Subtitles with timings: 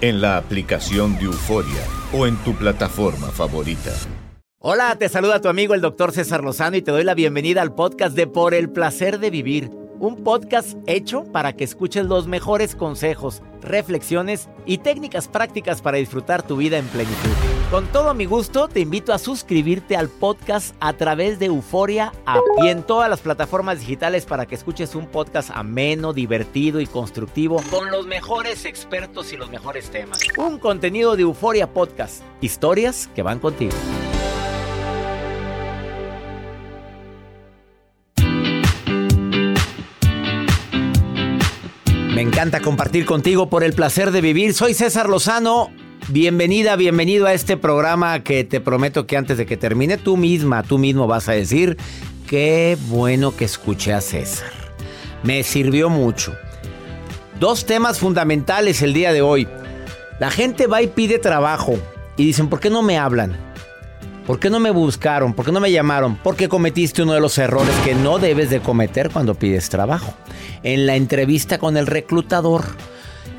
[0.00, 3.92] en la aplicación de Euforia o en tu plataforma favorita.
[4.58, 7.74] Hola, te saluda tu amigo el doctor César Lozano y te doy la bienvenida al
[7.74, 9.70] podcast de Por el Placer de Vivir.
[9.98, 16.42] Un podcast hecho para que escuches los mejores consejos, reflexiones y técnicas prácticas para disfrutar
[16.42, 17.55] tu vida en plenitud.
[17.70, 22.40] Con todo mi gusto, te invito a suscribirte al podcast a través de Euforia App
[22.62, 27.60] y en todas las plataformas digitales para que escuches un podcast ameno, divertido y constructivo
[27.68, 30.20] con los mejores expertos y los mejores temas.
[30.38, 32.22] Un contenido de Euforia Podcast.
[32.40, 33.74] Historias que van contigo.
[42.14, 44.54] Me encanta compartir contigo por el placer de vivir.
[44.54, 45.70] Soy César Lozano.
[46.08, 50.62] Bienvenida, bienvenido a este programa que te prometo que antes de que termine tú misma,
[50.62, 51.76] tú mismo vas a decir,
[52.28, 54.52] qué bueno que escuché a César.
[55.24, 56.32] Me sirvió mucho.
[57.40, 59.48] Dos temas fundamentales el día de hoy.
[60.20, 61.74] La gente va y pide trabajo
[62.16, 63.36] y dicen, ¿por qué no me hablan?
[64.28, 65.34] ¿Por qué no me buscaron?
[65.34, 66.18] ¿Por qué no me llamaron?
[66.22, 70.14] Porque cometiste uno de los errores que no debes de cometer cuando pides trabajo.
[70.62, 72.62] En la entrevista con el reclutador,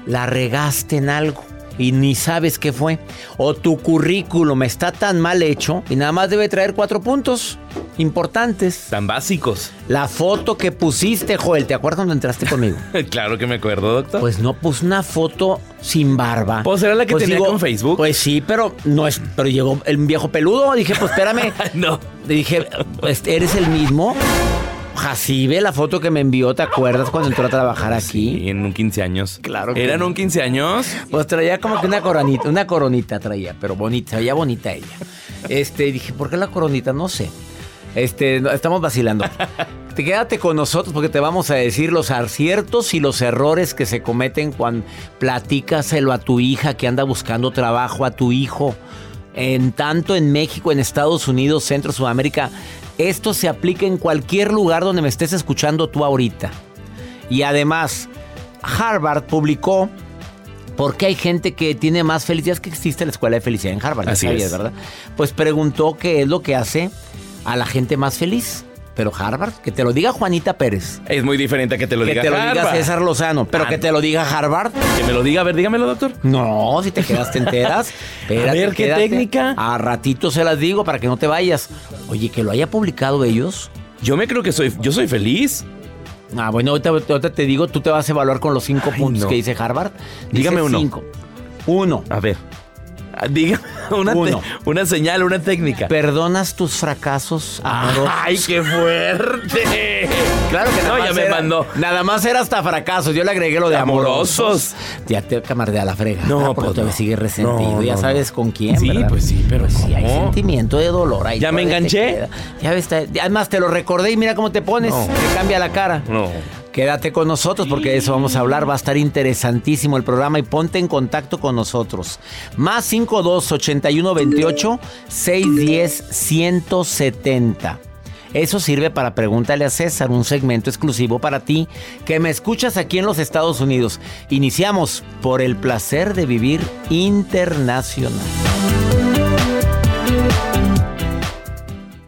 [0.05, 1.45] la regaste en algo
[1.77, 2.99] y ni sabes qué fue.
[3.37, 7.57] O tu currículum está tan mal hecho y nada más debe traer cuatro puntos
[7.97, 8.87] importantes.
[8.89, 9.71] Tan básicos.
[9.87, 12.77] La foto que pusiste, Joel, ¿te acuerdas cuando entraste conmigo?
[13.09, 14.21] claro que me acuerdo, doctor.
[14.21, 16.63] Pues no puse una foto sin barba.
[16.63, 17.97] Pues era la que tenía con Facebook.
[17.97, 19.21] Pues sí, pero no es.
[19.35, 20.73] Pero llegó el viejo peludo.
[20.73, 21.53] Dije, pues espérame.
[21.73, 21.99] no.
[22.27, 22.67] Dije,
[22.99, 24.15] pues eres el mismo.
[24.97, 28.39] Jacibe, la foto que me envió, ¿te acuerdas cuando entró a trabajar aquí?
[28.39, 29.39] Sí, en un 15 años.
[29.41, 30.07] Claro que ¿Eran no.
[30.07, 30.87] un 15 años?
[31.09, 34.97] Pues traía como que una coronita, una coronita traía, pero bonita, veía bonita ella.
[35.49, 36.93] Este, dije, ¿por qué la coronita?
[36.93, 37.29] No sé.
[37.95, 39.25] Este, no, estamos vacilando.
[39.95, 43.87] Te quédate con nosotros porque te vamos a decir los aciertos y los errores que
[43.87, 44.85] se cometen cuando
[45.17, 48.75] platícaselo a tu hija que anda buscando trabajo, a tu hijo.
[49.33, 52.51] En tanto en México, en Estados Unidos, Centro, Sudamérica,
[52.97, 56.51] esto se aplica en cualquier lugar donde me estés escuchando tú ahorita.
[57.29, 58.09] Y además,
[58.61, 59.89] Harvard publicó
[60.77, 62.53] ¿Por qué hay gente que tiene más felicidad?
[62.53, 64.51] Es que existe la escuela de felicidad en Harvard, Así sabías, es.
[64.51, 64.71] ¿verdad?
[65.17, 66.91] Pues preguntó qué es lo que hace
[67.45, 68.63] a la gente más feliz.
[68.97, 70.99] Pero Harvard, que te lo diga Juanita Pérez.
[71.07, 72.75] Es muy diferente a que te lo que diga te lo diga Harvard.
[72.75, 73.45] César Lozano.
[73.45, 74.71] Pero Ah, que te lo diga Harvard.
[74.97, 76.11] Que me lo diga, a ver, dígamelo, doctor.
[76.23, 77.93] No, si te quedas te enteras.
[78.23, 79.01] Espérate, A ver, ¿qué quédate.
[79.03, 79.53] técnica?
[79.55, 81.69] A ratito se las digo para que no te vayas.
[82.09, 83.69] Oye, que lo haya publicado ellos.
[84.01, 85.63] Yo me creo que soy, yo soy feliz.
[86.35, 88.99] Ah, bueno, ahorita, ahorita te digo, tú te vas a evaluar con los cinco Ay,
[88.99, 89.29] puntos no.
[89.29, 89.91] que dice Harvard.
[90.31, 90.79] Dice Dígame uno.
[90.79, 91.03] cinco.
[91.67, 92.03] Uno.
[92.09, 92.35] A ver.
[93.19, 94.41] Ah, Dígame una, Uno.
[94.65, 95.87] una señal, una técnica.
[95.87, 98.09] ¿Perdonas tus fracasos amorosos?
[98.23, 100.09] ¡Ay, qué fuerte!
[100.49, 101.65] Claro que nada No, más ya me era- mandó.
[101.75, 103.15] Nada más era hasta fracasos.
[103.15, 104.39] Yo le agregué lo de amorosos.
[104.39, 104.75] Amorosos.
[105.07, 106.23] Ya te camardea la frega.
[106.25, 106.97] No, porque pues todavía no.
[106.97, 107.71] sigue resentido.
[107.71, 108.79] No, ya no, sabes con quién.
[108.79, 109.09] Sí, ¿verdad?
[109.09, 111.39] pues sí, pero sí hay sentimiento de dolor ahí.
[111.39, 112.27] ¿Ya me enganché?
[112.61, 114.91] Ya ves, además te lo recordé y mira cómo te pones.
[114.91, 115.05] No.
[115.07, 116.01] Te cambia la cara.
[116.07, 116.29] No.
[116.77, 118.69] Quédate con nosotros porque de eso vamos a hablar.
[118.69, 122.19] Va a estar interesantísimo el programa y ponte en contacto con nosotros.
[122.55, 127.79] Más 52 81 28 610 170.
[128.31, 131.67] Eso sirve para Pregúntale a César, un segmento exclusivo para ti
[132.05, 133.99] que me escuchas aquí en los Estados Unidos.
[134.29, 138.13] Iniciamos por el placer de vivir internacional.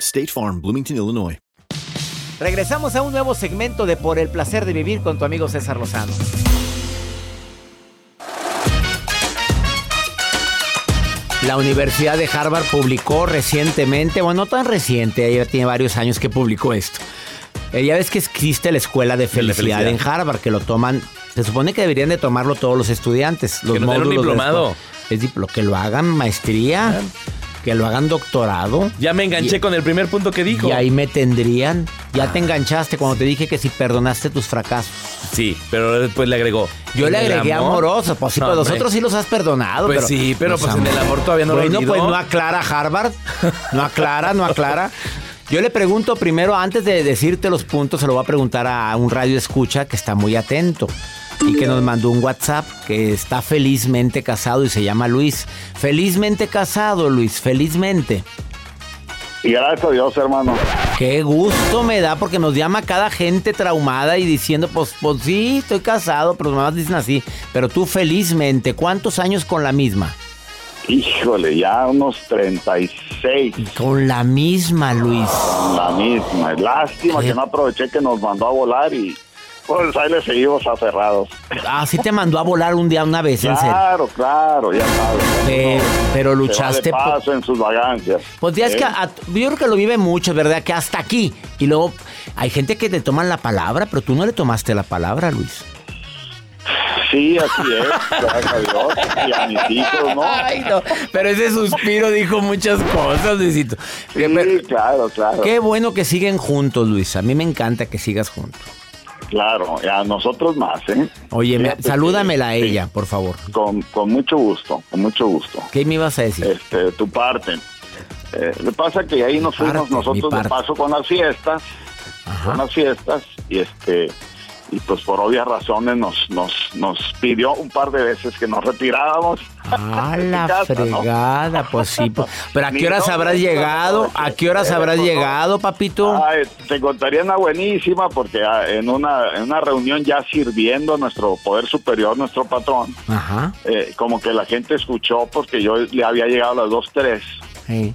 [0.00, 1.38] State Farm, Bloomington, Illinois.
[2.40, 5.76] Regresamos a un nuevo segmento de Por el placer de vivir con tu amigo César
[5.76, 6.12] Lozano.
[11.46, 16.30] La Universidad de Harvard publicó recientemente, bueno, no tan reciente, ya tiene varios años que
[16.30, 17.00] publicó esto.
[17.72, 19.88] Eh, ya ves que existe la escuela de felicidad, felicidad.
[19.88, 21.02] en Harvard, que lo toman,
[21.34, 23.62] se supone que deberían de tomarlo todos los estudiantes.
[23.62, 24.74] Los Que un módulos de diplomado.
[25.10, 26.98] Es diplo- que lo hagan maestría,
[27.64, 28.90] que lo hagan doctorado.
[29.00, 30.68] Ya me enganché Y- con el primer punto que dijo.
[30.68, 31.86] Y ahí me tendrían.
[32.12, 32.32] Ya Ah.
[32.32, 34.92] te enganchaste cuando te dije que si perdonaste tus fracasos.
[35.32, 36.68] Sí, pero después le agregó.
[36.94, 37.70] Yo le ¿En el agregué amor?
[37.84, 39.86] amoroso, pues sí, No, pues los otros sí los has perdonado.
[39.86, 41.92] Pues pero, sí, pero pues en el amor todavía no lo Bueno, olvidó.
[41.94, 43.12] pues no aclara Harvard.
[43.72, 44.90] No aclara, no aclara.
[45.50, 48.96] Yo le pregunto primero, antes de decirte los puntos, se lo voy a preguntar a
[48.96, 50.86] un radio escucha que está muy atento
[51.46, 55.46] y que nos mandó un WhatsApp que está felizmente casado y se llama Luis.
[55.74, 58.24] Felizmente casado, Luis, felizmente.
[59.42, 60.54] Y gracias a Dios, hermano.
[60.96, 65.58] Qué gusto me da porque nos llama cada gente traumada y diciendo, pues, pues sí,
[65.58, 67.22] estoy casado, pero nomás dicen así.
[67.52, 70.14] Pero tú felizmente, ¿cuántos años con la misma?
[70.88, 73.54] Híjole, ya unos 36.
[73.76, 75.28] Con la misma, Luis.
[75.76, 76.54] La misma.
[76.54, 77.28] Lástima ¿Qué?
[77.28, 79.14] que no aproveché que nos mandó a volar y
[79.66, 81.28] pues ahí le seguimos aferrados.
[81.66, 83.72] Ah, sí te mandó a volar un día una vez, en serio.
[83.72, 85.24] Claro, claro, ya sabes.
[85.46, 85.82] Pero,
[86.12, 88.22] pero Se va luchaste de paso en sus vagancias.
[88.40, 88.76] Pues ya es ¿Eh?
[88.76, 90.62] que a- yo creo que lo vive mucho, ¿verdad?
[90.62, 91.32] Que hasta aquí.
[91.58, 91.92] Y luego
[92.36, 95.64] hay gente que te toman la palabra, pero tú no le tomaste la palabra, Luis.
[97.10, 98.94] Sí, así es, gracias a Dios.
[99.28, 100.22] Y a mis hijos, ¿no?
[100.24, 100.82] Ay, no.
[101.12, 103.76] Pero ese suspiro dijo muchas cosas, Luisito.
[104.12, 104.24] Sí,
[104.66, 105.40] claro, claro.
[105.42, 107.14] Qué bueno que siguen juntos, Luis.
[107.16, 108.60] A mí me encanta que sigas juntos.
[109.34, 111.08] Claro, a nosotros más, ¿eh?
[111.30, 113.34] Oye, me- salúdamela a sí, ella, por favor.
[113.50, 115.60] Con, con mucho gusto, con mucho gusto.
[115.72, 116.46] ¿Qué me ibas a decir?
[116.46, 117.54] Este, tu parte.
[118.32, 121.62] Eh, lo que pasa que ahí nos fuimos parte, nosotros de paso con las fiestas,
[122.44, 124.06] con las fiestas, y este,
[124.70, 128.64] y pues por obvias razones nos, nos, nos pidió un par de veces que nos
[128.64, 129.40] retiráramos.
[129.70, 130.98] A de la casa, ¿no?
[131.00, 132.10] fregada, pues sí.
[132.10, 132.28] pues.
[132.52, 134.04] Pero ¿a qué horas no, habrás no, llegado?
[134.04, 135.04] no, ¿A qué horas eh, habrás no.
[135.04, 136.22] llegado, papito?
[136.68, 141.36] Te contaría una buenísima porque ah, en una, en una reunión ya sirviendo a nuestro
[141.42, 143.52] poder superior, nuestro patrón, Ajá.
[143.64, 147.20] eh, como que la gente escuchó porque yo le había llegado a las 2.3
[147.66, 147.94] Sí.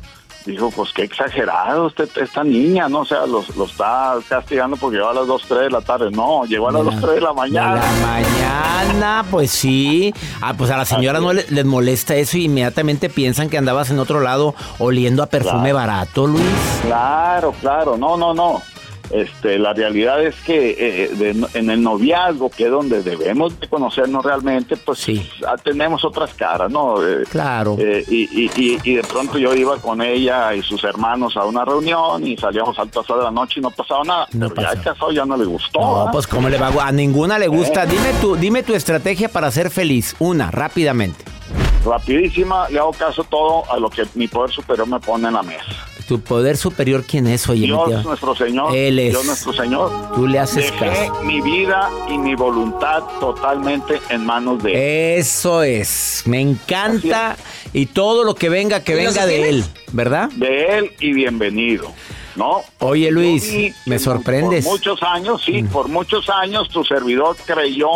[0.50, 3.02] Dijo, pues qué exagerado usted, esta niña, ¿no?
[3.02, 6.10] O sea, lo, lo está castigando porque llegó a las 2, 3 de la tarde.
[6.12, 7.76] No, llegó a las De 2, 3 de la De mañana.
[7.76, 10.14] la mañana, pues sí.
[10.42, 13.92] Ah, pues a la señora no le- les molesta eso y inmediatamente piensan que andabas
[13.92, 15.76] en otro lado oliendo a perfume Claro.
[15.76, 16.44] barato, Luis.
[16.82, 18.62] Claro, claro, no, no, no.
[19.12, 23.68] Este, la realidad es que eh, de- en el noviazgo, que es donde debemos de
[23.68, 25.06] conocernos realmente, pues
[25.48, 27.06] ah, tenemos otras caras, ¿no?
[27.06, 27.76] Eh, Claro.
[27.80, 31.46] eh, y, y- y- y de pronto yo iba con ella y sus hermanos a
[31.46, 34.28] una reunión y salíamos al pasar de la noche y no pasaba nada.
[34.34, 35.80] No Pero ya el casado ya no le gustó.
[35.80, 37.84] No, pues cómo le va a a ninguna le gusta.
[37.84, 37.88] Eh.
[37.88, 40.16] Dime tu, dime tu estrategia para ser feliz.
[40.20, 41.26] Una, rápidamente.
[41.86, 45.42] Rapidísima, le hago caso todo a lo que mi poder superior me pone en la
[45.44, 45.64] mesa.
[46.10, 47.48] Tu poder superior, ¿quién es?
[47.50, 49.12] Oye, Dios nuestro Señor, Él es.
[49.12, 49.92] Dios nuestro Señor.
[50.16, 51.22] Tú le haces Dejé caso.
[51.22, 55.20] mi vida y mi voluntad totalmente en manos de Él.
[55.20, 56.24] Eso es.
[56.26, 57.38] Me encanta.
[57.74, 60.30] Y todo lo que venga, que ¿Y lo venga de él, ¿verdad?
[60.32, 61.92] De Él y bienvenido.
[62.36, 62.62] ¿No?
[62.80, 64.66] Oye, Luis, vi me sorprendes.
[64.66, 67.88] Por muchos años, sí, por muchos años tu servidor creyó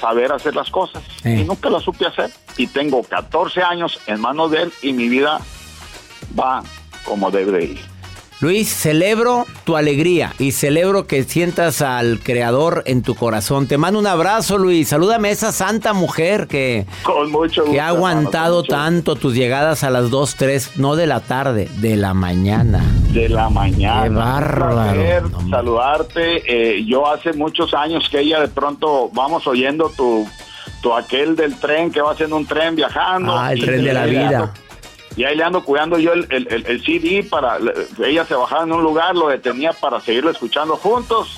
[0.00, 1.40] saber hacer las cosas Eh.
[1.42, 2.30] y nunca las supe hacer.
[2.56, 5.38] Y tengo 14 años en manos de él y mi vida
[6.38, 6.62] va
[7.08, 7.98] como debe de ir.
[8.40, 13.66] Luis, celebro tu alegría y celebro que sientas al Creador en tu corazón.
[13.66, 14.90] Te mando un abrazo, Luis.
[14.90, 17.72] Salúdame a esa santa mujer que, Con mucho gusto.
[17.72, 21.96] que ha aguantado tanto tus llegadas a las 2, 3, no de la tarde, de
[21.96, 22.84] la mañana.
[23.12, 24.04] De la mañana.
[24.04, 25.30] Qué bárbaro.
[25.50, 26.76] Saludarte.
[26.76, 30.28] Eh, yo hace muchos años que ella de pronto vamos oyendo tu,
[30.80, 33.36] tu aquel del tren que va haciendo un tren viajando.
[33.36, 34.52] Ah, el tren de la vida.
[35.18, 37.58] Y ahí le ando cuidando yo el, el- el- el CD para...
[38.06, 41.36] Ella se bajaba en un lugar, lo detenía para seguirlo escuchando juntos.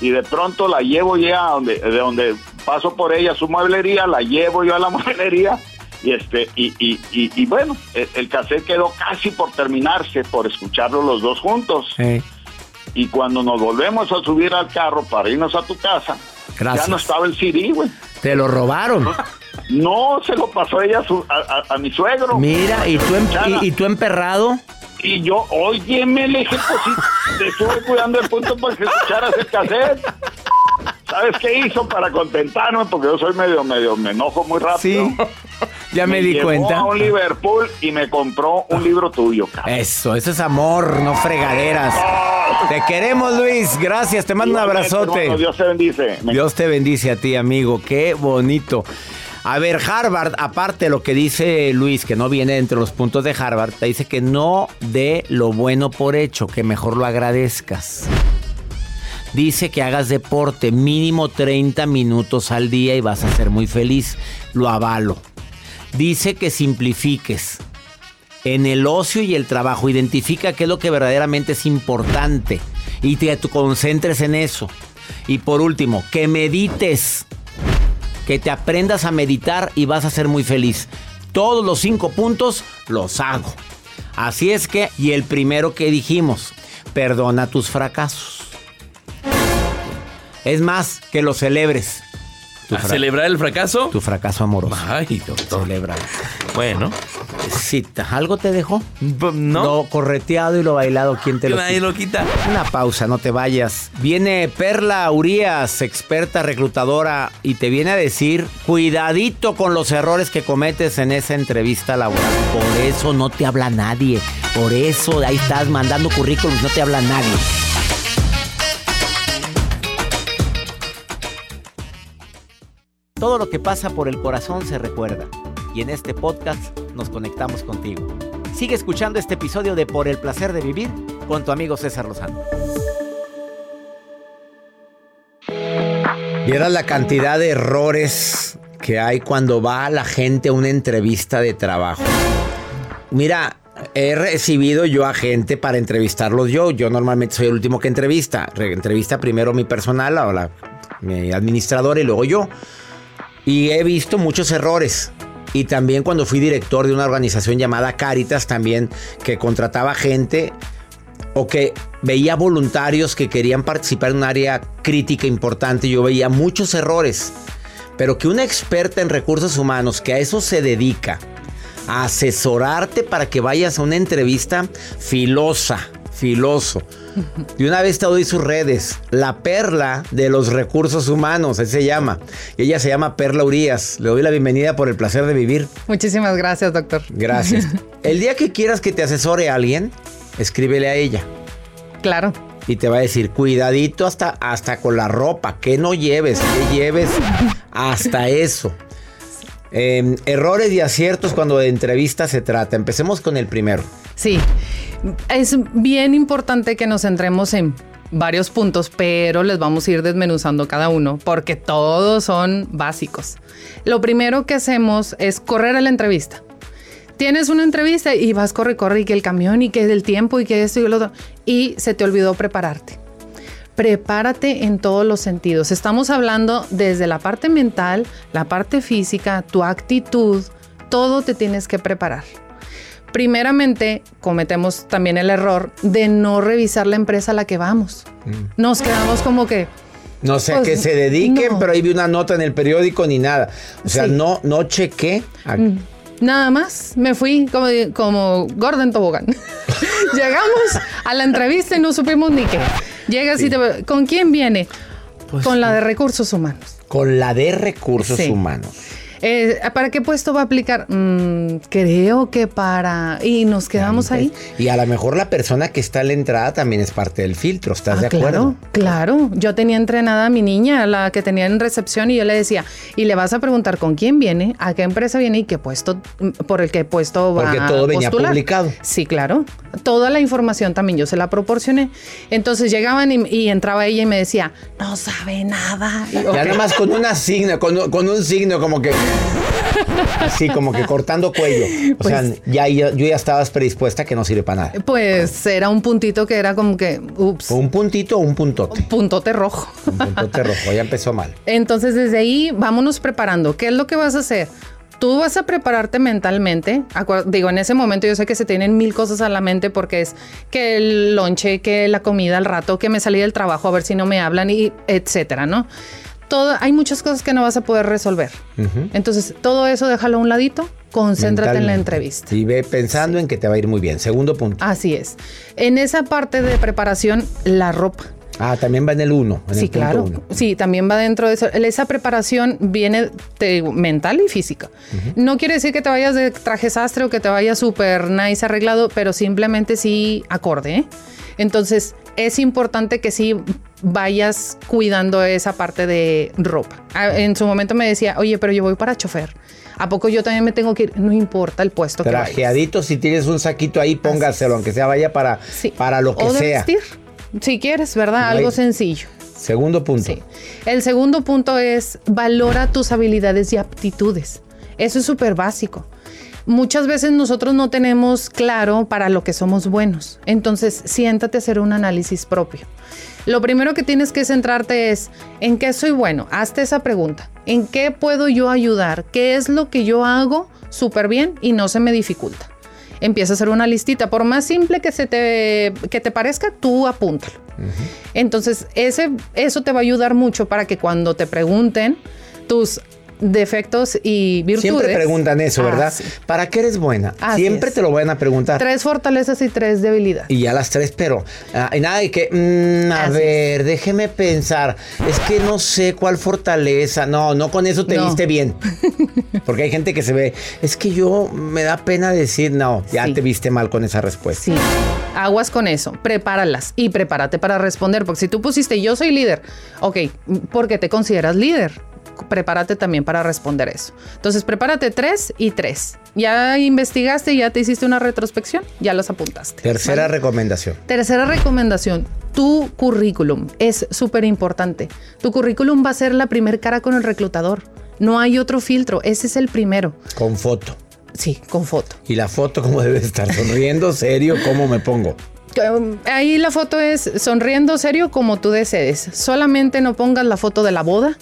[0.00, 4.20] Y de pronto la llevo ya donde, de donde paso por ella su mueblería, la
[4.20, 5.58] llevo yo a la mueblería.
[6.04, 10.46] Y, este, y, y, y, y bueno, el, el cassette quedó casi por terminarse, por
[10.46, 11.96] escucharlo los dos juntos.
[12.94, 16.16] Y cuando nos volvemos a subir al carro para irnos a tu casa,
[16.58, 16.86] Gracias.
[16.86, 17.90] ya no estaba el CD, güey.
[18.22, 19.08] te lo robaron.
[19.70, 21.34] No, se lo pasó ella a, su- a-
[21.70, 22.38] a- a mi suegro.
[22.38, 23.28] Mira, y tú, em-
[23.62, 24.58] y, y tú emperrado.
[25.02, 26.90] Y yo, oye, me le dije, pues sí,
[27.38, 30.00] te estuve cuidando el punto para que escucharas el cassette.
[31.08, 32.84] ¿Sabes qué hizo para contentarme?
[32.86, 35.06] Porque yo soy medio, medio, me enojo muy rápido.
[35.08, 35.16] Sí,
[35.92, 36.78] ya me, di cuenta.
[36.78, 39.74] a un Liverpool y me compró un libro tuyo, cabrón.
[39.78, 41.94] Eso, eso es amor, no fregaderas.
[42.68, 43.78] Te queremos, Luis.
[43.78, 45.20] Gracias, te mando un abrazote.
[45.24, 46.18] hermano, Dios te bendice.
[46.22, 47.80] Dios te bendice a ti, amigo.
[47.84, 48.84] Qué bonito.
[49.46, 53.24] A ver, Harvard, aparte de lo que dice Luis, que no viene entre los puntos
[53.24, 58.06] de Harvard, te dice que no dé lo bueno por hecho, que mejor lo agradezcas.
[59.34, 64.16] Dice que hagas deporte mínimo 30 minutos al día y vas a ser muy feliz.
[64.54, 65.18] Lo avalo.
[65.92, 67.58] Dice que simplifiques.
[68.44, 72.60] En el ocio y el trabajo, identifica qué es lo que verdaderamente es importante
[73.02, 74.70] y te concentres en eso.
[75.26, 77.26] Y por último, que medites.
[78.26, 80.88] Que te aprendas a meditar y vas a ser muy feliz.
[81.32, 83.52] Todos los cinco puntos los hago.
[84.16, 86.52] Así es que, y el primero que dijimos,
[86.92, 88.40] perdona tus fracasos.
[90.44, 92.02] Es más, que lo celebres.
[92.68, 93.88] Tu ¿A fra- celebrar el fracaso?
[93.92, 94.76] Tu fracaso amoroso.
[94.88, 95.60] Ay, doctor.
[95.62, 95.94] Celebra.
[96.54, 96.90] Bueno.
[98.10, 98.82] ¿algo te dejó?
[99.00, 99.64] No.
[99.64, 101.86] Lo correteado y lo bailado, ¿quién te lo Nadie quita?
[101.86, 102.24] lo quita.
[102.48, 103.90] Una pausa, no te vayas.
[104.00, 110.42] Viene Perla Urias, experta reclutadora, y te viene a decir, cuidadito con los errores que
[110.42, 112.22] cometes en esa entrevista laboral.
[112.52, 114.20] Por eso no te habla nadie.
[114.54, 117.32] Por eso ahí estás mandando currículums, no te habla nadie.
[123.24, 125.24] Todo lo que pasa por el corazón se recuerda.
[125.74, 128.06] Y en este podcast nos conectamos contigo.
[128.54, 130.90] Sigue escuchando este episodio de Por el placer de vivir
[131.26, 132.42] con tu amigo César Lozano.
[136.44, 141.54] Vieras la cantidad de errores que hay cuando va la gente a una entrevista de
[141.54, 142.02] trabajo.
[143.10, 143.56] Mira,
[143.94, 146.72] he recibido yo a gente para entrevistarlos yo.
[146.72, 148.50] Yo normalmente soy el último que entrevista.
[148.54, 150.50] Re- entrevista primero mi personal la,
[151.00, 152.50] mi administrador y luego yo.
[153.46, 155.12] Y he visto muchos errores.
[155.52, 158.90] Y también cuando fui director de una organización llamada Caritas, también
[159.22, 160.52] que contrataba gente
[161.34, 161.72] o que
[162.02, 167.32] veía voluntarios que querían participar en un área crítica importante, yo veía muchos errores.
[167.96, 171.18] Pero que una experta en recursos humanos que a eso se dedica,
[171.86, 174.66] a asesorarte para que vayas a una entrevista
[174.98, 176.82] filosa, filoso.
[177.58, 181.84] De una vez te doy sus redes, la perla de los recursos humanos, así se
[181.84, 182.18] llama.
[182.56, 184.00] Y ella se llama Perla Urias.
[184.00, 185.68] Le doy la bienvenida por el placer de vivir.
[185.86, 187.02] Muchísimas gracias, doctor.
[187.10, 187.66] Gracias.
[188.02, 189.90] El día que quieras que te asesore a alguien,
[190.38, 191.22] escríbele a ella.
[192.02, 192.32] Claro.
[192.66, 196.76] Y te va a decir, cuidadito hasta, hasta con la ropa, que no lleves, que
[196.76, 197.08] lleves
[197.72, 198.74] hasta eso.
[199.76, 202.76] Eh, errores y aciertos cuando de entrevista se trata.
[202.76, 203.82] Empecemos con el primero.
[204.14, 204.38] Sí,
[205.28, 207.74] es bien importante que nos centremos en
[208.12, 213.36] varios puntos, pero les vamos a ir desmenuzando cada uno porque todos son básicos.
[213.84, 216.42] Lo primero que hacemos es correr a la entrevista.
[217.16, 220.40] Tienes una entrevista y vas corre, corre, y que el camión, y que el tiempo,
[220.40, 221.12] y que esto y lo otro,
[221.44, 223.03] y se te olvidó prepararte.
[223.74, 225.72] Prepárate en todos los sentidos.
[225.72, 230.42] Estamos hablando desde la parte mental, la parte física, tu actitud,
[230.90, 232.22] todo te tienes que preparar.
[233.12, 238.04] Primeramente, cometemos también el error de no revisar la empresa a la que vamos.
[238.56, 239.66] Nos quedamos como que,
[240.22, 241.58] No sé a Pues, qué se dediquen, no.
[241.58, 243.50] pero ahí vi una nota en el periódico ni nada.
[243.84, 244.10] O sea, Sí.
[244.10, 245.22] no, no chequé.
[245.44, 245.76] Mm.
[246.20, 249.26] Nada más, me fui como, como Gordon Tobogán.
[250.14, 252.58] Llegamos a la entrevista y no supimos ni qué.
[253.08, 253.84] Llegas y te...
[253.84, 254.66] ¿Con quién viene?
[255.30, 256.76] Pues Con la de recursos humanos.
[256.88, 258.30] Con la de recursos Sí.
[258.30, 258.70] humanos.
[259.26, 260.84] Eh, ¿Para qué puesto va a aplicar?
[260.90, 263.18] Mm, creo que para...
[263.22, 264.30] Y nos quedamos ahí.
[264.58, 267.34] Y a lo mejor la persona que está en la entrada también es parte del
[267.34, 268.54] filtro, ¿estás de acuerdo?
[268.62, 269.30] Ah, Claro, claro.
[269.32, 272.66] Yo tenía entrenada a mi niña, la que tenía en recepción, y yo le decía,
[272.96, 276.02] y le vas a preguntar con quién viene, a qué empresa viene y qué puesto,
[276.20, 278.70] mm, por el que puesto va Porque a todo venía publicado.
[278.82, 279.46] Sí, claro.
[279.84, 281.88] Toda la información también yo se la proporcioné.
[282.30, 286.06] Entonces llegaban y, y entraba ella y me decía, no sabe nada.
[286.12, 286.34] Y, Ya ok.
[286.36, 288.92] nada más con una signo, con, con un signo como que.
[290.20, 291.64] Así, como que cortando cuello.
[291.94, 294.72] O Pues- sea, ya, ya- yo ya estabas predispuesta que no sirve para nada.
[294.84, 298.82] Pues era un puntito que era como que, ups, ¿Un puntito o un puntote?
[298.82, 299.70] puntote rojo.
[299.86, 301.34] Un puntote rojo, ya empezó mal.
[301.46, 303.56] Entonces, desde ahí, vámonos preparando.
[303.56, 304.48] ¿Qué es lo que vas a hacer?
[305.00, 306.82] Tú vas a prepararte mentalmente.
[307.26, 310.00] Digo, en ese momento yo sé que se tienen mil cosas a la mente porque
[310.00, 310.14] es
[310.50, 313.82] que el lonche, que la comida al rato, que me salí del trabajo a ver
[313.82, 315.66] si no me hablan y etcétera, ¿no?
[316.34, 318.28] Todo, hay muchas cosas que no vas a poder resolver.
[318.92, 322.34] Entonces, todo eso déjalo a un ladito, concéntrate en la entrevista.
[322.34, 324.00] Y ve pensando en que te va a ir muy bien.
[324.00, 324.56] Segundo punto.
[324.64, 325.14] Así es.
[325.54, 328.02] En esa parte de preparación, la ropa.
[328.40, 329.42] Ah, también va en el uno.
[329.48, 330.02] En Sí, el claro.
[330.02, 330.22] uno.
[330.30, 331.46] Sí, también va dentro de eso.
[331.52, 334.70] Esa preparación viene de mental y física.
[335.14, 338.44] No quiere decir que te vayas de traje sastre o que te vayas súper nice
[338.44, 340.74] arreglado, pero simplemente sí acorde.
[340.78, 340.84] ¿eh?
[341.38, 343.34] Entonces, es importante que sí
[343.82, 346.82] vayas cuidando esa parte de ropa.
[346.94, 349.34] Ah, En su momento me decía, oye, pero yo voy para chofer.
[349.76, 350.98] ¿A poco yo también me tengo que ir?
[350.98, 352.28] No importa el puesto que vayas.
[352.28, 355.40] Trajeadito, si tienes un saquito ahí, póngaselo, aunque sea vaya para,
[355.76, 356.58] para lo que O de sea.
[356.58, 356.78] vestir,
[357.40, 358.28] si quieres, ¿verdad?
[358.28, 359.08] Algo sencillo.
[359.36, 360.04] Segundo punto.
[360.04, 360.22] Sí.
[360.64, 364.42] El segundo punto es valora tus habilidades y aptitudes.
[364.78, 365.84] Eso es súper básico.
[366.46, 370.20] Muchas veces nosotros no tenemos claro para lo que somos buenos.
[370.26, 372.66] Entonces, siéntate a hacer un análisis propio.
[373.24, 375.10] Lo primero que tienes que centrarte es
[375.40, 376.26] en qué soy bueno.
[376.30, 377.30] Hazte esa pregunta.
[377.46, 379.04] ¿En qué puedo yo ayudar?
[379.04, 382.50] ¿Qué es lo que yo hago súper bien y no se me dificulta?
[383.00, 384.10] Empieza a hacer una listita.
[384.10, 387.40] Por más simple que, se te, que te parezca, tú apúntalo.
[388.12, 391.96] Entonces, ese, eso te va a ayudar mucho para que cuando te pregunten
[392.48, 392.80] tus
[393.32, 394.70] defectos y virtudes.
[394.72, 395.92] Siempre preguntan eso, Ah, ¿verdad?
[395.96, 396.04] sí.
[396.26, 397.14] ¿Para qué eres buena?
[397.20, 397.74] Así Siempre es.
[397.74, 398.58] te lo van a preguntar.
[398.58, 400.30] Tres fortalezas y tres debilidades.
[400.30, 401.24] Y ya las tres, pero
[401.72, 404.76] y nada de que, mm, a ver, déjeme pensar.
[405.08, 407.06] Es que no sé cuál fortaleza.
[407.06, 408.06] No, no con eso te No.
[408.06, 408.54] viste bien.
[409.46, 413.12] Porque hay gente que se ve, es que yo me da pena decir, no, ya
[413.12, 414.44] te viste mal con esa respuesta.
[414.44, 414.54] Sí.
[415.16, 419.42] Aguas con eso, prepáralas y prepárate para responder, porque si tú pusiste yo soy líder,
[419.80, 419.96] ok,
[420.50, 421.72] ¿por qué te consideras líder?
[422.28, 423.92] Prepárate también para responder eso.
[424.16, 425.98] Entonces, prepárate tres y tres.
[426.14, 429.62] Ya investigaste, ya te hiciste una retrospección, ya las apuntaste.
[429.62, 430.14] Tercera ¿vale?
[430.14, 430.76] recomendación.
[430.86, 434.88] Tercera recomendación, tu currículum es súper importante.
[435.20, 437.62] Tu currículum va a ser la primer cara con el reclutador.
[437.98, 439.94] No hay otro filtro, ese es el primero.
[440.14, 440.76] Con foto.
[441.16, 441.96] Sí, con foto.
[442.08, 443.32] Y la foto, ¿cómo debe estar?
[443.32, 445.16] Sonriendo, serio, ¿cómo me pongo?
[446.04, 449.08] Ahí la foto es sonriendo serio como tú desees.
[449.12, 451.16] Solamente no pongas la foto de la boda.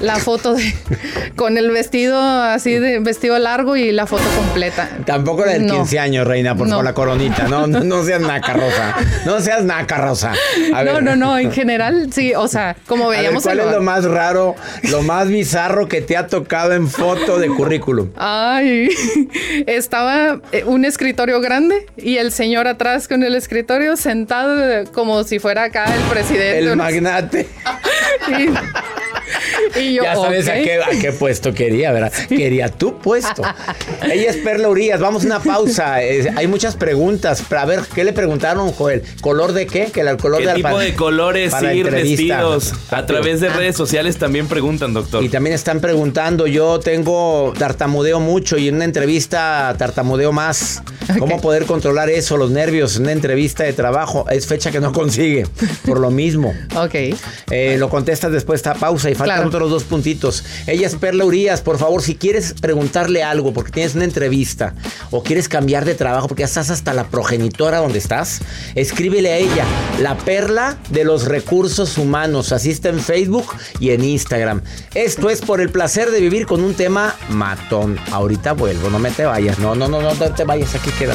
[0.00, 0.74] La foto de
[1.36, 4.88] con el vestido así de vestido largo y la foto completa.
[5.04, 5.74] Tampoco la del No.
[5.74, 6.76] 15 años, reina, por No.
[6.76, 7.48] con la coronita.
[7.48, 8.94] No, no, no seas naca, Rosa.
[9.26, 10.32] No seas naca, Rosa.
[10.74, 10.94] A ver.
[10.94, 13.80] No, no, no, en general sí, o sea, como A ver, veíamos ¿Cuál es lo-
[13.82, 18.10] más raro, lo más bizarro que te ha tocado en foto de currículum?
[18.16, 18.88] Ay,
[19.66, 25.38] estaba eh, un escritorio grande y el señor atrás con el escritorio sentado como si
[25.38, 26.58] fuera acá el presidente.
[26.58, 27.48] El magnate.
[28.28, 28.48] Y,
[29.80, 32.12] y yo, ya sabes a, qué, a qué puesto quería, ¿verdad?
[32.28, 33.42] Quería tu puesto.
[34.02, 35.00] Ella es Perla Urias.
[35.00, 36.02] Vamos a una pausa.
[36.02, 37.42] Eh, hay muchas preguntas.
[37.52, 39.02] A ver, ¿qué le preguntaron, Joel?
[39.20, 39.86] ¿Color de qué?
[39.86, 42.72] Que el color ¿Qué de tipo alpa- de colores para ir vestidos?
[42.90, 45.22] A través de redes sociales también preguntan, doctor.
[45.24, 50.82] Y también están preguntando, yo tengo tartamudeo mucho y en una entrevista tartamudeo más.
[51.18, 54.26] ¿Cómo poder controlar eso, los nervios, en una entrevista de trabajo?
[54.30, 55.46] Es fecha que no consigue,
[55.86, 56.54] por lo mismo.
[56.76, 56.94] Ok.
[57.50, 59.48] Eh, lo contestas después de esta pausa y faltan Claro.
[59.48, 60.44] otros dos puntitos.
[60.66, 64.74] Ella es Perla Urias, por favor, si quieres preguntarle algo porque tienes una entrevista
[65.10, 68.40] o quieres cambiar de trabajo porque ya estás hasta la progenitora donde estás,
[68.74, 69.64] escríbele a ella,
[70.00, 72.52] la Perla de los Recursos Humanos.
[72.52, 73.46] Así está en Facebook
[73.80, 74.62] y en Instagram.
[74.94, 77.98] Esto es por el placer de vivir con un tema matón.
[78.12, 79.58] Ahorita vuelvo, no me te vayas.
[79.58, 81.14] No, no, no, no, no te vayas, aquí queda.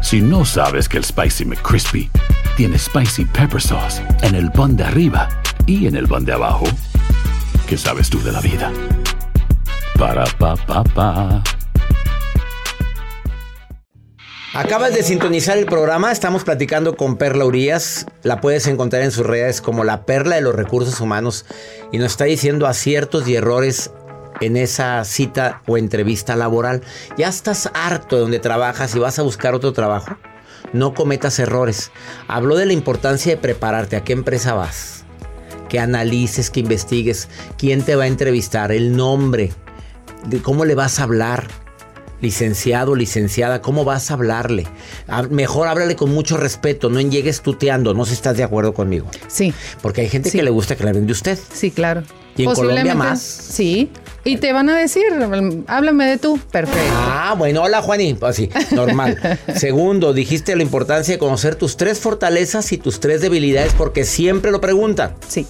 [0.00, 2.10] Si no sabes que el Spicy McCrispy
[2.56, 5.28] tiene Spicy Pepper Sauce en el pan de arriba
[5.66, 6.64] y en el pan de abajo,
[7.66, 8.72] ¿qué sabes tú de la vida?
[9.98, 11.42] Para, pa, pa, pa.
[14.54, 19.26] Acabas de sintonizar el programa, estamos platicando con Perla Urias, la puedes encontrar en sus
[19.26, 21.44] redes como la Perla de los Recursos Humanos
[21.92, 23.90] y nos está diciendo aciertos y errores
[24.40, 26.82] en esa cita o entrevista laboral.
[27.16, 30.16] Ya estás harto de donde trabajas y vas a buscar otro trabajo.
[30.72, 31.90] No cometas errores.
[32.26, 33.96] Habló de la importancia de prepararte.
[33.96, 35.04] ¿A qué empresa vas?
[35.68, 39.52] Que analices, que investigues quién te va a entrevistar, el nombre,
[40.26, 41.48] de cómo le vas a hablar.
[42.20, 44.66] Licenciado, licenciada, ¿cómo vas a hablarle?
[45.06, 48.74] Ah, Mejor háblale con mucho respeto, no llegues tuteando, no sé si estás de acuerdo
[48.74, 49.08] conmigo.
[49.28, 49.54] Sí.
[49.82, 51.38] Porque hay gente que le gusta que le hablen de usted.
[51.52, 52.02] Sí, claro.
[52.36, 53.20] Y en Colombia más.
[53.22, 53.90] Sí.
[54.28, 55.04] Y te van a decir,
[55.68, 56.38] háblame de tú.
[56.50, 56.92] Perfecto.
[56.92, 58.18] Ah, bueno, hola Juanín.
[58.20, 59.18] Así, normal.
[59.56, 64.50] Segundo, dijiste la importancia de conocer tus tres fortalezas y tus tres debilidades porque siempre
[64.50, 65.14] lo preguntan.
[65.26, 65.46] Sí.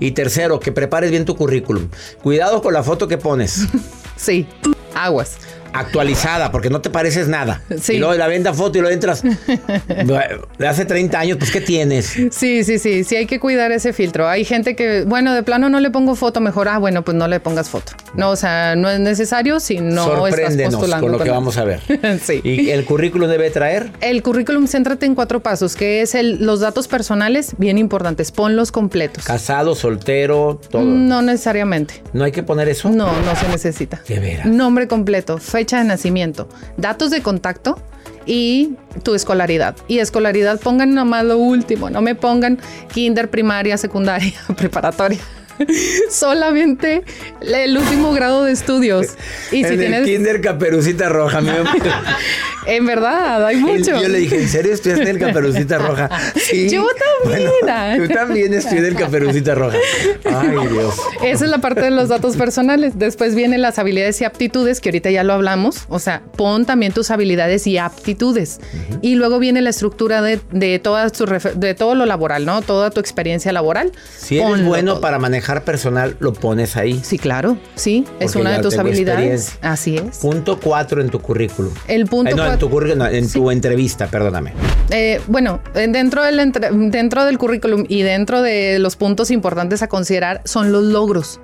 [0.00, 1.88] Y tercero, que prepares bien tu currículum.
[2.20, 3.66] Cuidado con la foto que pones.
[4.16, 4.46] Sí.
[4.94, 5.36] Aguas.
[5.78, 7.62] Actualizada, porque no te pareces nada.
[7.80, 7.94] Sí.
[7.94, 9.22] Y luego la venda foto y lo entras.
[10.58, 12.06] De hace 30 años, pues ¿qué tienes?
[12.30, 14.28] Sí, sí, sí, sí hay que cuidar ese filtro.
[14.28, 17.28] Hay gente que, bueno, de plano no le pongo foto, mejor, ah, bueno, pues no
[17.28, 17.92] le pongas foto.
[18.14, 21.06] No, o sea, no es necesario si no estás postulando.
[21.06, 21.80] con lo que vamos a ver.
[22.22, 22.40] sí.
[22.42, 23.90] ¿Y el currículum debe traer?
[24.00, 28.72] El currículum, céntrate en cuatro pasos, que es el, los datos personales, bien importantes, ponlos
[28.72, 29.24] completos.
[29.24, 30.84] Casado, soltero, todo.
[30.84, 32.02] No necesariamente.
[32.12, 32.88] ¿No hay que poner eso?
[32.88, 34.00] No, no se necesita.
[34.08, 34.46] De veras.
[34.46, 37.78] Nombre completo, fecha de nacimiento, datos de contacto
[38.24, 39.76] y tu escolaridad.
[39.88, 42.58] Y escolaridad pongan nomás lo último, no me pongan
[42.92, 45.20] kinder, primaria, secundaria, preparatoria.
[46.10, 47.02] Solamente
[47.40, 49.06] el último grado de estudios.
[49.52, 50.00] Y si en tienes...
[50.00, 51.40] el kinder caperucita roja.
[51.40, 51.52] me-
[52.66, 54.00] En verdad, hay mucho.
[54.02, 56.10] Yo le dije, ¿en serio estudiaste el Caperucita Roja?
[56.36, 56.68] Sí.
[56.68, 56.84] Yo
[57.24, 57.48] también.
[57.62, 59.76] Bueno, tú también estudié el Caperucita Roja.
[60.24, 60.94] Ay, Dios.
[61.22, 62.98] Esa es la parte de los datos personales.
[62.98, 65.84] Después vienen las habilidades y aptitudes, que ahorita ya lo hablamos.
[65.88, 68.60] O sea, pon también tus habilidades y aptitudes.
[69.00, 72.62] Y luego viene la estructura de, de, todas tus de todo lo laboral, ¿no?
[72.62, 73.92] Toda tu experiencia laboral.
[74.18, 75.00] Si eres Ponlo bueno todo.
[75.00, 77.00] para manejar personal, lo pones ahí.
[77.02, 77.56] Sí, claro.
[77.74, 79.58] Sí, es Porque una de tus habilidades.
[79.62, 80.18] Así es.
[80.18, 81.72] Punto cuatro en tu currículum.
[81.88, 84.52] El punto Eh, no, en cuatro- tu currículum, no, en tu entrevista, perdóname.
[84.90, 89.88] Eh, bueno, dentro del, entre- dentro del currículum y dentro de los puntos importantes a
[89.88, 91.40] considerar son los logros.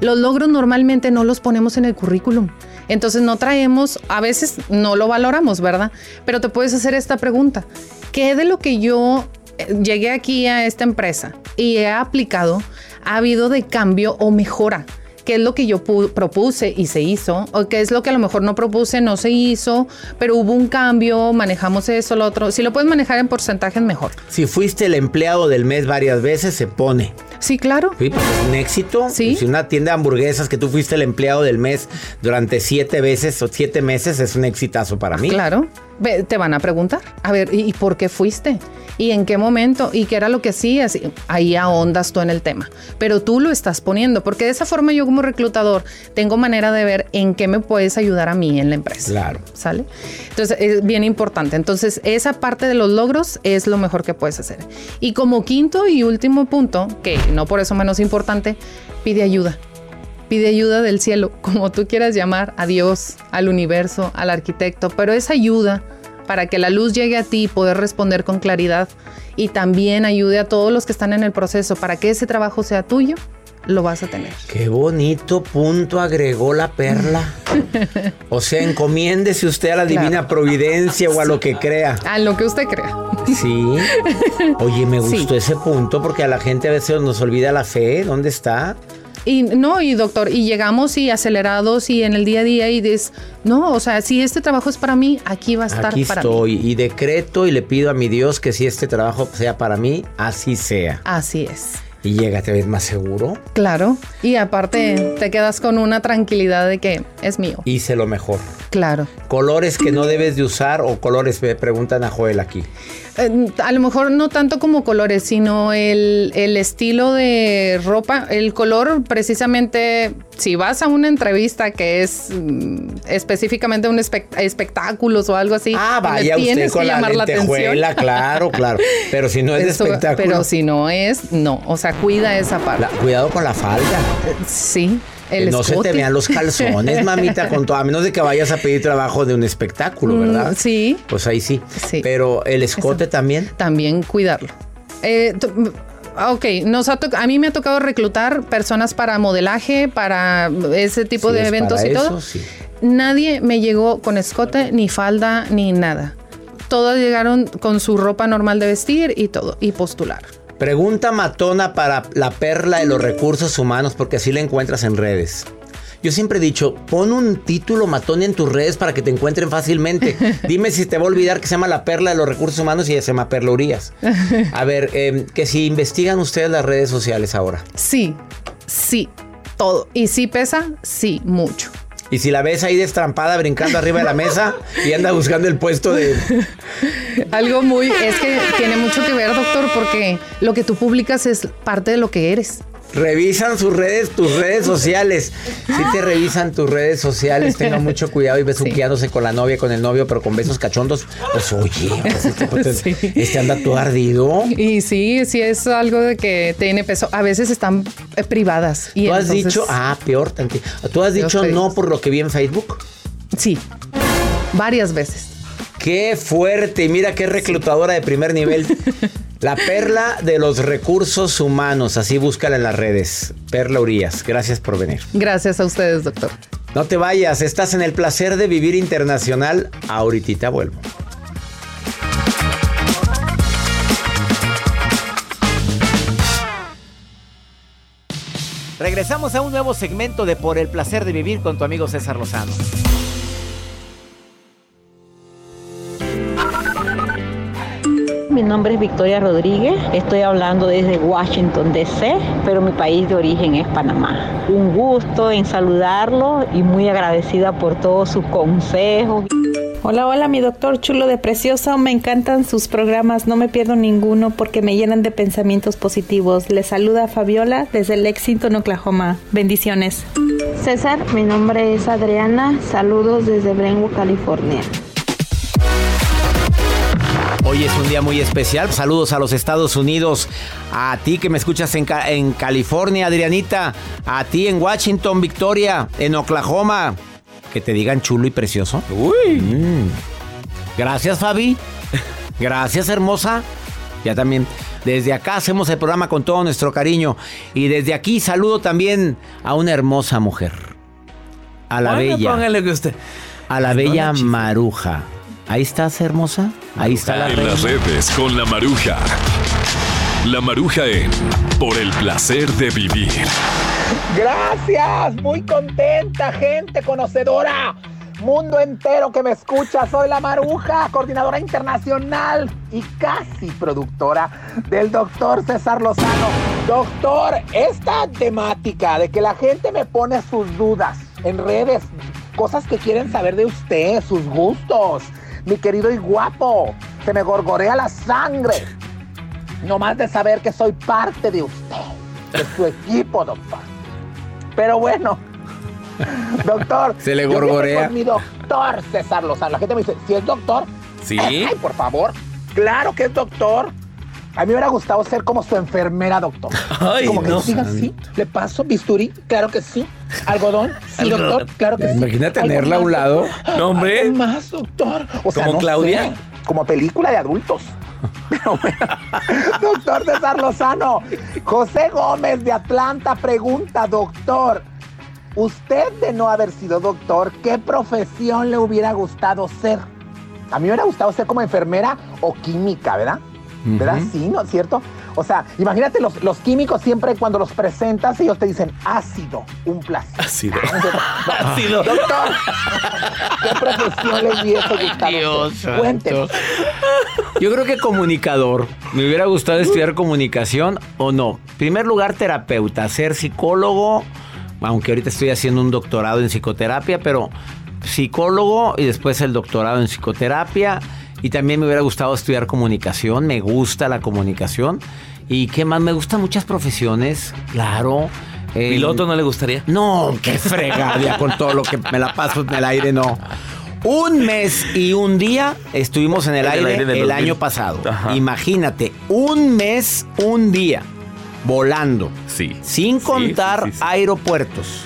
[0.00, 2.48] Los logros normalmente no los ponemos en el currículum.
[2.88, 5.90] Entonces no traemos, a veces no lo valoramos, ¿verdad?
[6.26, 7.64] Pero te puedes hacer esta pregunta.
[8.12, 9.24] ¿Qué de lo que yo
[9.58, 12.62] eh, llegué aquí a esta empresa y he aplicado
[13.04, 14.86] ha habido de cambio o mejora?
[15.24, 18.10] qué es lo que yo pu- propuse y se hizo, o qué es lo que
[18.10, 19.88] a lo mejor no propuse, no se hizo,
[20.18, 22.50] pero hubo un cambio, manejamos eso, lo otro.
[22.50, 24.10] Si lo puedes manejar en porcentajes, mejor.
[24.28, 27.14] Si fuiste el empleado del mes varias veces, se pone.
[27.38, 27.92] Sí, claro.
[27.98, 29.06] Sí, pues es un éxito.
[29.08, 29.34] Sí.
[29.34, 31.88] Si una tienda de hamburguesas que tú fuiste el empleado del mes
[32.20, 35.30] durante siete veces o siete meses, es un exitazo para mí.
[35.30, 35.68] Claro.
[36.28, 38.58] Te van a preguntar, a ver, ¿y por qué fuiste?
[38.96, 39.90] ¿Y en qué momento?
[39.92, 40.96] ¿Y qué era lo que hacías?
[41.26, 42.70] Ahí ahondas tú en el tema.
[42.98, 46.84] Pero tú lo estás poniendo, porque de esa forma yo como reclutador tengo manera de
[46.84, 49.10] ver en qué me puedes ayudar a mí en la empresa.
[49.10, 49.40] Claro.
[49.52, 49.84] ¿Sale?
[50.30, 51.56] Entonces, es bien importante.
[51.56, 54.58] Entonces, esa parte de los logros es lo mejor que puedes hacer.
[55.00, 58.56] Y como quinto y último punto, que no por eso menos importante,
[59.02, 59.58] pide ayuda.
[60.34, 65.12] Pide ayuda del cielo, como tú quieras llamar, a Dios, al universo, al arquitecto, pero
[65.12, 65.84] esa ayuda
[66.26, 68.88] para que la luz llegue a ti y poder responder con claridad
[69.36, 72.64] y también ayude a todos los que están en el proceso para que ese trabajo
[72.64, 73.14] sea tuyo,
[73.66, 74.32] lo vas a tener.
[74.52, 77.32] Qué bonito punto agregó la perla.
[78.28, 80.00] O sea, encomiéndese usted a la Claro.
[80.02, 81.96] divina providencia o a lo que crea.
[82.10, 82.92] A lo que usted crea.
[83.40, 83.76] Sí.
[84.58, 85.18] Oye, me Sí.
[85.18, 88.02] gustó ese punto porque a la gente a veces nos olvida la fe.
[88.04, 88.76] ¿Dónde está?
[89.24, 92.80] Y no, y doctor, y llegamos y acelerados y en el día a día y
[92.80, 96.04] dices, no, o sea, si este trabajo es para mí, aquí va a estar Aquí
[96.04, 96.28] para mí.
[96.28, 99.76] estoy y decreto y le pido a mi Dios que si este trabajo sea para
[99.76, 101.00] mí, así sea.
[101.04, 101.74] Así es.
[102.02, 103.38] Y llega, te ves más seguro.
[103.54, 103.96] Claro.
[104.22, 107.62] Y aparte te quedas con una tranquilidad de que es mío.
[107.64, 108.38] Hice lo mejor.
[108.68, 109.06] Claro.
[109.28, 112.62] Colores que no debes de usar o colores, me preguntan a Joel aquí.
[113.16, 118.52] Eh, a lo mejor no tanto como colores, sino el, el estilo de ropa, el
[118.54, 125.36] color precisamente, si vas a una entrevista que es mm, específicamente un espect- espectáculos o
[125.36, 127.76] algo así, Ah, le vaya usted tienes con que la llamar la atención.
[127.96, 128.78] claro, claro.
[129.10, 130.16] Pero si no es de espectáculo.
[130.16, 131.62] Pero si no es, no.
[131.66, 132.82] O sea, cuida esa parte.
[132.82, 133.98] La- cuidado con la falda.
[134.46, 134.98] Sí.
[135.38, 138.50] Que no se te vean los calzones, mamita, con todo, a menos de que vayas
[138.52, 140.54] a pedir trabajo de un espectáculo, Mm, ¿verdad?
[140.56, 140.96] sí.
[141.08, 141.60] Pues ahí sí.
[142.02, 143.50] Pero el escote también.
[143.56, 144.48] También cuidarlo.
[145.02, 145.70] Eh, m-
[146.28, 151.32] ok, nos ha a mí me ha tocado reclutar personas para modelaje, para ese tipo
[151.32, 152.20] de eventos y eso, todo.
[152.20, 152.40] sí.
[152.82, 156.14] Nadie me llegó con escote, ni falda, ni nada.
[156.68, 160.22] Todos llegaron con su ropa normal de vestir y todo, y postular.
[160.58, 165.44] Pregunta matona para la perla de los recursos humanos, porque así la encuentras en redes.
[166.04, 169.48] Yo siempre he dicho, pon un título matón en tus redes para que te encuentren
[169.48, 170.16] fácilmente.
[170.48, 172.88] Dime si te va a olvidar que se llama la perla de los recursos humanos
[172.90, 173.94] y se llama Perla Urias.
[174.52, 177.64] A ver, eh, que si investigan ustedes las redes sociales ahora.
[177.74, 178.14] Sí,
[178.66, 179.08] sí,
[179.56, 179.88] todo.
[179.94, 180.72] ¿Y sí pesa?
[180.82, 181.70] Sí, mucho.
[182.10, 185.56] Y si la ves ahí destrampada brincando arriba de la mesa y anda buscando el
[185.56, 186.14] puesto de...
[187.30, 191.48] Algo muy, es que tiene mucho que ver, doctor, porque lo que tú publicas es
[191.64, 192.60] parte de lo que eres.
[192.94, 195.32] Revisan sus redes, tus redes sociales.
[195.66, 199.72] Si te revisan tus redes sociales, tengan mucho cuidado y besuqueándose con la novia, con
[199.72, 201.06] el novio, pero con besos cachondos.
[201.32, 204.44] Pues oye, pues, este, pues, este anda todo ardido.
[204.56, 207.08] Y sí, sí es algo de que tiene peso.
[207.12, 207.84] A veces están
[208.16, 208.90] eh, privadas.
[208.94, 210.68] Y Tú has entonces- dicho, ah, peor tantito.
[210.92, 212.78] ¿Tú has dicho no por lo que vi en Facebook?
[213.36, 213.58] Sí,
[214.52, 215.26] varias veces.
[215.78, 216.84] Qué fuerte.
[216.84, 218.66] Y mira qué reclutadora de primer nivel.
[219.44, 221.98] La perla de los recursos humanos.
[221.98, 223.34] Así búscala en las redes.
[223.50, 224.24] Perla Urias.
[224.26, 225.02] Gracias por venir.
[225.12, 226.30] Gracias a ustedes, doctor.
[226.74, 227.42] No te vayas.
[227.42, 229.68] Estás en el placer de vivir internacional.
[229.86, 230.80] Ahorita vuelvo.
[238.78, 242.16] Regresamos a un nuevo segmento de Por el placer de vivir con tu amigo César
[242.16, 242.52] Lozano.
[248.34, 253.54] Mi nombre es Victoria Rodríguez, estoy hablando desde Washington, D.C., pero mi país de origen
[253.54, 254.44] es Panamá.
[254.48, 259.26] Un gusto en saludarlo y muy agradecida por todos sus consejos.
[259.84, 261.78] Hola, hola, mi doctor chulo de precioso.
[261.78, 266.50] Me encantan sus programas, no me pierdo ninguno porque me llenan de pensamientos positivos.
[266.50, 269.16] Les saluda Fabiola desde Lexington, Oklahoma.
[269.30, 270.04] Bendiciones.
[270.60, 272.58] César, mi nombre es Adriana.
[272.60, 274.60] Saludos desde Brentwood, California.
[277.44, 278.72] Hoy es un día muy especial.
[278.72, 280.28] Saludos a los Estados Unidos.
[280.72, 283.74] A ti que me escuchas en, Ca- en California, Adrianita.
[284.06, 285.88] A ti en Washington, Victoria.
[285.98, 286.94] En Oklahoma.
[287.52, 288.82] Que te digan chulo y precioso.
[288.90, 289.42] Uy.
[290.78, 291.56] Gracias, Fabi.
[292.40, 293.42] Gracias, hermosa.
[294.04, 294.46] Ya también.
[294.84, 297.16] Desde acá hacemos el programa con todo nuestro cariño.
[297.52, 300.52] Y desde aquí saludo también a una hermosa mujer.
[301.68, 302.32] A la bella.
[302.32, 302.94] póngale que usted.
[303.48, 305.02] A la bella Maruja.
[305.48, 306.50] Ahí estás, hermosa.
[306.76, 307.50] Ahí está la En reina.
[307.52, 308.98] las redes con la maruja.
[310.26, 311.10] La maruja en
[311.58, 313.10] Por el placer de vivir.
[314.16, 317.74] Gracias, muy contenta, gente conocedora.
[318.20, 324.30] Mundo entero que me escucha, soy la Maruja, coordinadora internacional y casi productora
[324.68, 326.28] del doctor César Lozano.
[326.66, 331.82] Doctor, esta temática de que la gente me pone sus dudas en redes,
[332.36, 335.02] cosas que quieren saber de usted, sus gustos,
[335.44, 338.54] mi querido y guapo, se me gorgorea la sangre.
[339.64, 341.76] No más de saber que soy parte de usted,
[342.32, 343.58] de su equipo, doctor.
[344.56, 345.18] Pero bueno,
[346.44, 346.94] doctor.
[346.98, 347.86] Se le gorgorea.
[347.86, 349.52] con mi doctor César Lozano.
[349.52, 350.64] La gente me dice, ¿si es doctor?
[351.02, 351.18] Sí.
[351.18, 352.12] Ay, por favor.
[352.54, 353.72] Claro que es doctor.
[354.36, 356.50] A mí me hubiera gustado ser como su enfermera, doctor.
[356.80, 357.40] Ay, como que no.
[357.40, 359.86] diga, sí, le paso bisturí, claro que sí.
[360.26, 361.98] Algodón, sí, doctor, claro que sí.
[361.98, 363.26] Imagina tenerla a un lado.
[363.56, 364.10] No, hombre.
[364.10, 365.06] Más, doctor.
[365.22, 366.02] O sea, ¿Como no Claudia?
[366.04, 366.12] sé,
[366.44, 367.62] como película de adultos.
[368.28, 368.76] Pero bueno,
[369.60, 371.00] doctor César Lozano,
[371.44, 374.62] José Gómez de Atlanta pregunta, doctor,
[375.36, 379.78] usted de no haber sido doctor, ¿qué profesión le hubiera gustado ser?
[380.50, 383.20] A mí me hubiera gustado ser como enfermera o química, ¿verdad?
[383.64, 384.00] ¿Verdad?
[384.12, 384.82] Sí, ¿no es cierto?
[385.14, 389.80] O sea, imagínate los, los químicos siempre cuando los presentas ellos te dicen ácido, un
[389.80, 390.20] placer.
[390.20, 390.56] Ácido.
[390.56, 391.82] No, Ácido.
[391.82, 392.28] Doctor,
[393.42, 395.52] ¿qué profesión le hubiese gustado Dios?
[395.78, 396.30] Cuéntenos.
[397.40, 398.66] Yo creo que comunicador.
[398.92, 401.40] Me hubiera gustado estudiar comunicación o no.
[401.56, 404.04] primer lugar, terapeuta, ser psicólogo,
[404.60, 407.30] aunque ahorita estoy haciendo un doctorado en psicoterapia, pero
[407.82, 410.80] psicólogo y después el doctorado en psicoterapia.
[411.24, 413.26] Y también me hubiera gustado estudiar comunicación.
[413.26, 414.78] Me gusta la comunicación.
[415.26, 415.80] ¿Y qué más?
[415.80, 418.10] Me gustan muchas profesiones, claro.
[418.54, 419.64] Eh, ¿Piloto no le gustaría?
[419.66, 423.18] No, qué fregadia con todo lo que me la paso en el aire, no.
[423.84, 427.80] Un mes y un día estuvimos en el, aire, el, año pasado.
[428.14, 430.82] Imagínate, un mes, un día,
[431.44, 432.10] volando.
[432.26, 432.54] Sí.
[432.60, 434.84] Sin contar aeropuertos.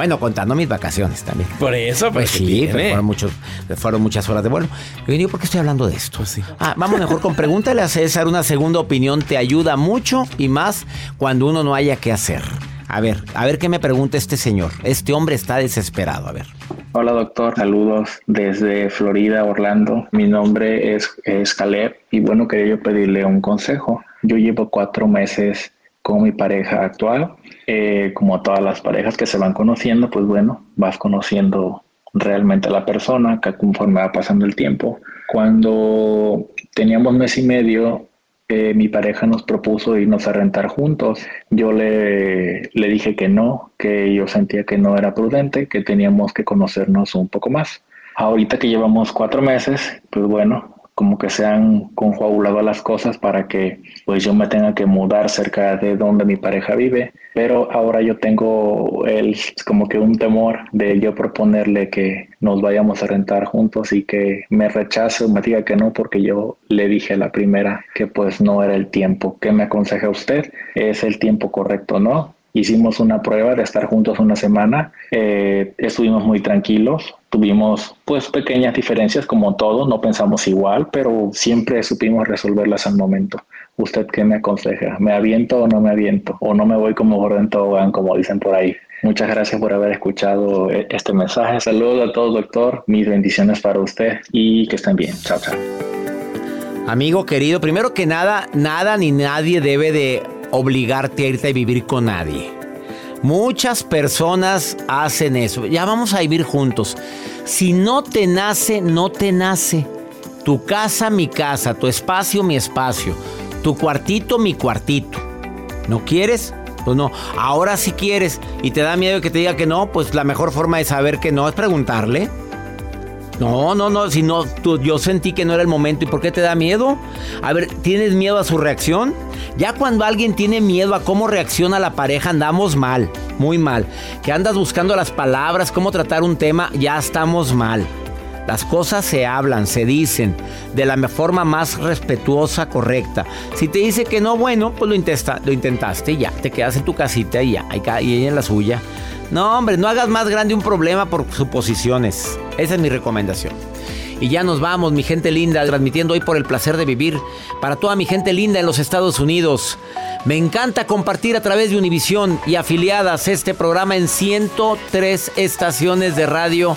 [0.00, 1.46] Bueno, contando mis vacaciones también.
[1.58, 3.32] Por eso, pues, pues sí, fueron, muchos,
[3.76, 4.66] fueron muchas horas de vuelo.
[5.06, 6.16] Yo digo, ¿por qué estoy hablando de esto?
[6.16, 6.42] Pues sí.
[6.58, 8.26] Ah, vamos mejor con pregúntale a César.
[8.26, 10.86] Una segunda opinión te ayuda mucho y más
[11.18, 12.40] cuando uno no haya que hacer.
[12.88, 14.72] A ver, a ver qué me pregunta este señor.
[14.84, 16.28] Este hombre está desesperado.
[16.28, 16.46] A ver.
[16.92, 20.08] Hola doctor, saludos desde Florida, Orlando.
[20.12, 24.02] Mi nombre es, es Caleb y bueno, quería yo pedirle un consejo.
[24.22, 27.36] Yo llevo cuatro meses con mi pareja actual.
[27.72, 32.72] Eh, como todas las parejas que se van conociendo, pues bueno, vas conociendo realmente a
[32.72, 34.98] la persona conforme va pasando el tiempo.
[35.28, 38.08] Cuando teníamos mes y medio,
[38.48, 41.24] mi pareja nos propuso irnos a rentar juntos.
[41.50, 46.32] Yo le, le dije que no, que yo sentía que no era prudente, que teníamos
[46.32, 47.84] que conocernos un poco más.
[48.16, 53.48] Ahorita que llevamos cuatro meses, pues bueno, como que se han conjuagulado las cosas para
[53.48, 58.02] que pues yo me tenga que mudar cerca de donde mi pareja vive, pero ahora
[58.02, 59.34] yo tengo el
[59.64, 64.44] como que un temor de yo proponerle que nos vayamos a rentar juntos y que
[64.50, 68.42] me rechace o me diga que no porque yo le dije la primera que pues
[68.42, 69.38] no era el tiempo.
[69.40, 70.52] ¿Qué me aconseja usted?
[70.74, 72.34] ¿Es el tiempo correcto, no?
[72.52, 78.74] Hicimos una prueba de estar juntos una semana, eh, estuvimos muy tranquilos, tuvimos pues pequeñas
[78.74, 83.38] diferencias como todo, no pensamos igual, pero siempre supimos resolverlas al momento.
[83.76, 84.96] ¿Usted qué me aconseja?
[84.98, 86.36] ¿Me aviento o no me aviento?
[86.40, 88.76] ¿O no me voy como Gordon Tobogán, como dicen por ahí?
[89.02, 91.60] Muchas gracias por haber escuchado eh, este mensaje.
[91.60, 92.84] Saludos a todos, doctor.
[92.86, 95.14] Mis bendiciones para usted y que estén bien.
[95.22, 95.54] Chao, chao.
[96.86, 101.86] Amigo querido, primero que nada, nada ni nadie debe de obligarte a irte a vivir
[101.86, 102.52] con nadie.
[103.22, 105.66] Muchas personas hacen eso.
[105.66, 106.96] Ya vamos a vivir juntos.
[107.44, 109.86] Si no te nace, no te nace.
[110.44, 111.74] Tu casa, mi casa.
[111.74, 113.14] Tu espacio, mi espacio.
[113.62, 115.18] Tu cuartito, mi cuartito.
[115.86, 116.54] ¿No quieres?
[116.84, 117.10] Pues no.
[117.36, 120.50] Ahora si quieres y te da miedo que te diga que no, pues la mejor
[120.50, 122.30] forma de saber que no es preguntarle.
[123.40, 124.44] No, no, no, si no,
[124.82, 126.04] yo sentí que no era el momento.
[126.04, 126.98] ¿Y por qué te da miedo?
[127.42, 129.14] A ver, ¿tienes miedo a su reacción?
[129.56, 133.86] Ya cuando alguien tiene miedo a cómo reacciona la pareja, andamos mal, muy mal.
[134.22, 137.86] Que andas buscando las palabras, cómo tratar un tema, ya estamos mal.
[138.46, 140.34] Las cosas se hablan, se dicen
[140.74, 143.24] de la forma más respetuosa, correcta.
[143.54, 146.76] Si te dice que no, bueno, pues lo, intenta, lo intentaste y ya, te quedas
[146.76, 147.66] en tu casita y ya,
[148.00, 148.80] y ella en la suya.
[149.30, 152.38] No, hombre, no hagas más grande un problema por suposiciones.
[152.58, 153.52] Esa es mi recomendación.
[154.20, 157.18] Y ya nos vamos, mi gente linda, transmitiendo hoy por el placer de vivir
[157.60, 159.78] para toda mi gente linda en los Estados Unidos.
[160.26, 166.26] Me encanta compartir a través de Univisión y afiliadas este programa en 103 estaciones de
[166.26, 166.76] radio